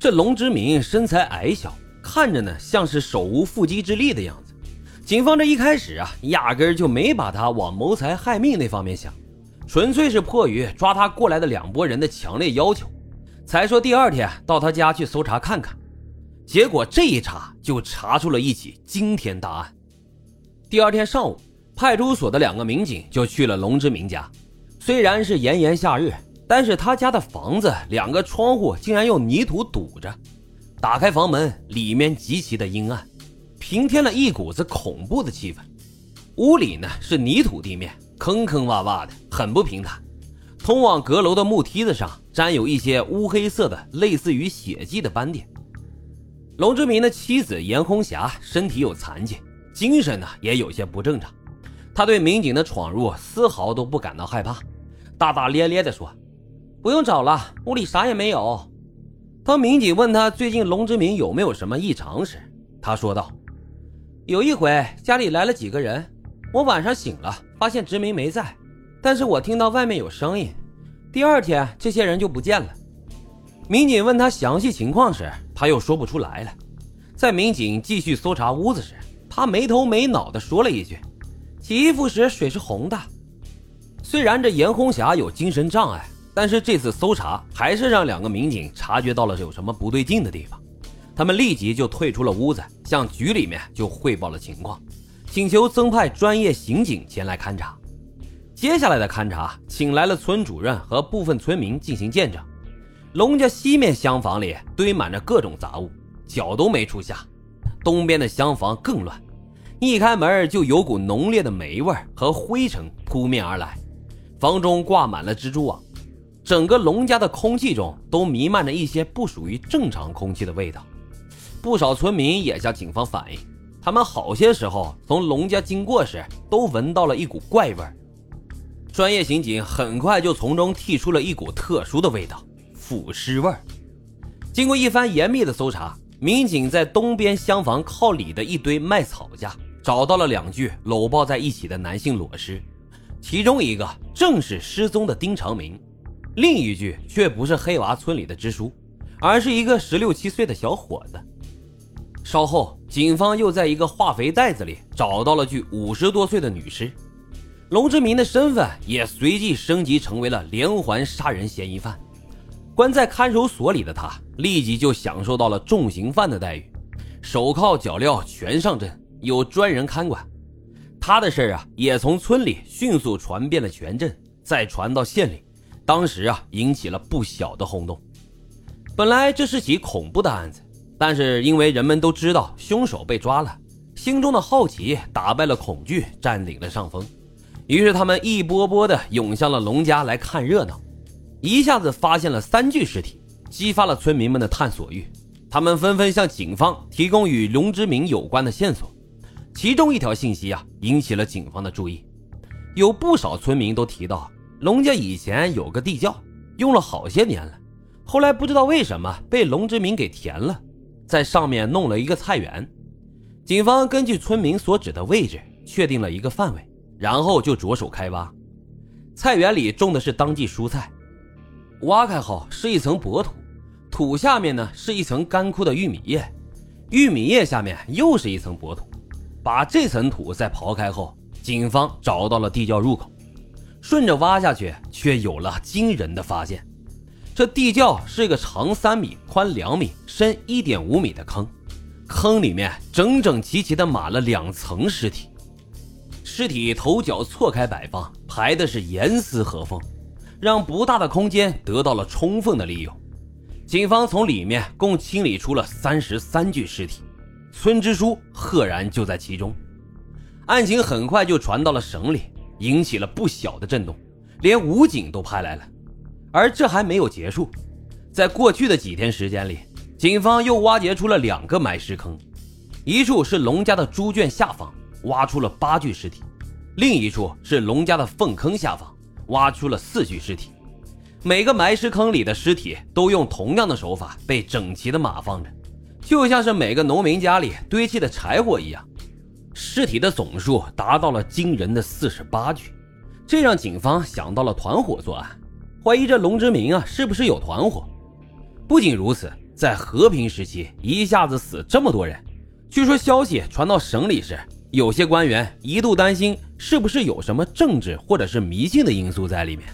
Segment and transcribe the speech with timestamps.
[0.00, 4.54] 这龙之明身材矮小，看着呢像是手无缚鸡之力的样子。
[5.04, 9.12] 警方这一开始啊，压根儿就没把他往谋财害命那方面想，
[9.68, 12.86] 纯粹是迫于抓他过来的两拨人的强烈要求，
[13.44, 15.76] 才说第二天到他家去搜查看看。
[16.46, 19.74] 结果这一查就查出了一起惊天大案。
[20.70, 21.38] 第二天上午，
[21.76, 24.26] 派出所的两个民警就去了龙之明家。
[24.78, 26.10] 虽然是炎炎夏日，
[26.50, 30.12] 但是他家的房子两个窗户竟然用泥土堵着。
[30.80, 33.06] 打开房门，里面极其的阴暗，
[33.60, 35.58] 平添了一股子恐怖的气氛。
[36.38, 40.02] 屋里呢是泥土地面，坑坑洼洼的，很不平坦。
[40.58, 45.48] 通往阁楼的木梯子上沾有一些乌黑色的，类似于血迹的斑点。
[46.58, 49.36] 龙之明的妻子严红霞身体有残疾，
[49.72, 51.32] 精神呢也有些不正常。
[51.94, 54.58] 他对民警的闯入丝毫都不感到害怕，
[55.16, 56.12] 大大咧咧地说
[56.82, 58.60] ：“不用找了，屋里啥也没有。”
[59.44, 62.38] 当民警问他最近龙之明有没有什么异常时，
[62.80, 63.30] 他说道
[64.26, 66.04] ：“有一回家里来了几个人，
[66.52, 68.54] 我晚上醒了，发现殖民没在，
[69.02, 70.48] 但是我听到外面有声音。
[71.10, 72.68] 第二天这些人就不见了。”
[73.68, 76.52] 民警问他详细情况时，他又说不出来了。
[77.16, 78.94] 在民警继续搜查屋子时，
[79.28, 80.98] 他没头没脑地说了一句
[81.60, 82.98] ：“洗衣服时水是红的。”
[84.02, 90.60] 虽然这严红霞有精神障碍，但是这次搜查还是让两个民警察觉到了有什么不对劲的地方。
[91.14, 94.80] 他们立即就退出了屋子，向局里面就汇报了情况，
[95.30, 97.76] 请求增派专业刑警前来勘查。
[98.54, 102.42] 接下来的勘查，请来了村主任和部分村民进行见证。
[103.14, 105.90] 龙家西面厢房里堆满着各种杂物，
[106.26, 107.16] 脚都没处下；
[107.84, 109.20] 东边的厢房更乱，
[109.78, 113.76] 一开门就有股浓烈的霉味和灰尘扑面而来。
[114.38, 115.82] 房中挂满了蜘蛛网，
[116.44, 120.84] 整个龙家的空气中都弥漫着一些不属于正常空气的味道。
[121.62, 123.38] 不少村民也向警方反映，
[123.82, 127.84] 他们好些时候从龙家经过时都闻到了一股怪味
[128.92, 132.42] 专业刑警很快就从中剔出了一股特殊的味道。
[132.74, 133.52] 腐尸味。
[134.52, 142.60] 经过一番严密的搜查，民警在东边厢房靠里的一堆麦草家找到了两具搂抱在一起的男性裸尸，
[143.20, 145.80] 其中一个正是失踪的丁长明，
[146.36, 148.72] 另一具却不是黑娃村里的支书，
[149.20, 151.20] 而是一个十六七岁的小伙子。
[152.22, 156.92] 稍后，警方又在一个化肥袋子里找到了具五十多岁的女尸，
[157.70, 161.98] 龙志民的身份也随即升级成为了连环杀人嫌疑犯。
[162.74, 166.64] 关在看守所里的他，立即就享受到了重刑犯的待遇，
[167.20, 170.24] 手铐脚镣全上阵，有专人看管。
[171.00, 175.42] 他的事儿啊，也从村里迅速传遍了全镇，再传到县里，
[175.90, 178.00] 当时啊，引起了不小的轰动。
[178.94, 180.62] 本来这是起恐怖的案子，
[180.96, 183.58] 但是因为人们都知道凶手被抓了，
[183.96, 187.04] 心中的好奇打败了恐惧，占领了上风，
[187.66, 190.80] 于是他们一波波的涌向了龙家来看热闹。
[191.40, 193.20] 一下子发现了三具尸体，
[193.50, 195.04] 激发了村民们的探索欲。
[195.50, 198.94] 他们纷纷向警方提供与龙之明有关的线索。
[199.56, 202.04] 其中一条信息啊，引起了警方的注意。
[202.76, 204.30] 有不少村民都提到，
[204.60, 206.14] 龙家以前有个地窖，
[206.58, 207.52] 用了好些年了，
[208.04, 210.60] 后来不知道为什么被龙之明给填了，
[211.06, 212.70] 在上面弄了一个菜园。
[213.42, 216.68] 警方根据村民所指的位置，确定了一个范围，
[216.98, 218.30] 然后就着手开挖。
[219.14, 220.92] 菜园里种的是当季蔬菜。
[221.82, 223.32] 挖开后是一层薄土，
[223.90, 226.22] 土下面呢是一层干枯的玉米叶，
[226.90, 228.86] 玉米叶下面又是一层薄土。
[229.42, 233.09] 把这层土再刨开后，警方找到了地窖入口。
[233.80, 236.66] 顺着挖下去，却有了惊人的发现：
[237.34, 241.46] 这地窖是个长三米、宽两米、深一点五米的坑，
[242.06, 245.28] 坑里面整整齐齐地码了两层尸体，
[246.24, 249.80] 尸体头脚错开摆放，排的是严丝合缝。
[250.40, 253.00] 让不大的空间得到了充分的利用，
[253.66, 257.02] 警方从里面共清理出了三十三具尸体，
[257.52, 259.54] 村支书赫然就在其中。
[260.46, 262.22] 案情很快就传到了省里，
[262.60, 263.94] 引起了不小的震动，
[264.40, 265.62] 连武警都派来了。
[266.32, 267.50] 而这还没有结束，
[268.12, 269.58] 在过去的几天时间里，
[269.98, 272.16] 警方又挖掘出了两个埋尸坑，
[272.84, 274.72] 一处是龙家的猪圈下方，
[275.02, 276.22] 挖出了八具尸体；
[276.76, 278.88] 另一处是龙家的粪坑下方。
[279.26, 280.50] 挖出了四具尸体，
[281.22, 285.48] 每个埋尸坑里的尸体都用同样的手法被整齐的码放着，
[286.00, 288.84] 就像是每个农民家里堆砌的柴火一样。
[289.52, 292.72] 尸体的总数达到了惊人的四十八具，
[293.26, 295.28] 这让警方想到了团伙作案，
[295.84, 297.84] 怀疑这龙之明啊是不是有团伙？
[298.68, 302.16] 不仅如此，在和平时期一下子死这么多人。
[302.70, 304.38] 据说消息传到省里时，
[304.70, 309.66] 有些官员一度担心是不是有什么政治或者是迷信的因素在里面。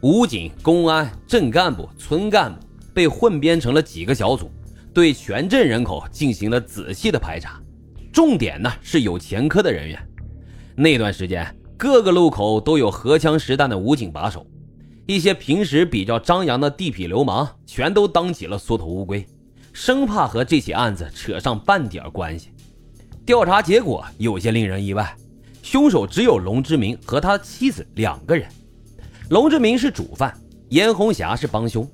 [0.00, 2.60] 武警、公安、镇干部、村干部
[2.92, 4.48] 被混编成了几个小组，
[4.92, 7.60] 对全镇人口进行了仔细的排查，
[8.14, 10.08] 重点呢是有前科的人员。
[10.76, 11.44] 那段时间，
[11.76, 14.46] 各个路口都有荷枪实弹的武警把守，
[15.04, 19.26] 一些平时比较张扬的地痞流氓全都当起了缩头乌龟。
[19.72, 22.50] 生怕和这起案子扯上半点关系。
[23.26, 25.12] 调查结果有些令人意外，
[25.60, 28.48] 凶手只有龙之明和他妻子两个人。
[29.30, 30.32] 龙之明是主犯，
[30.68, 31.84] 严红霞是帮凶，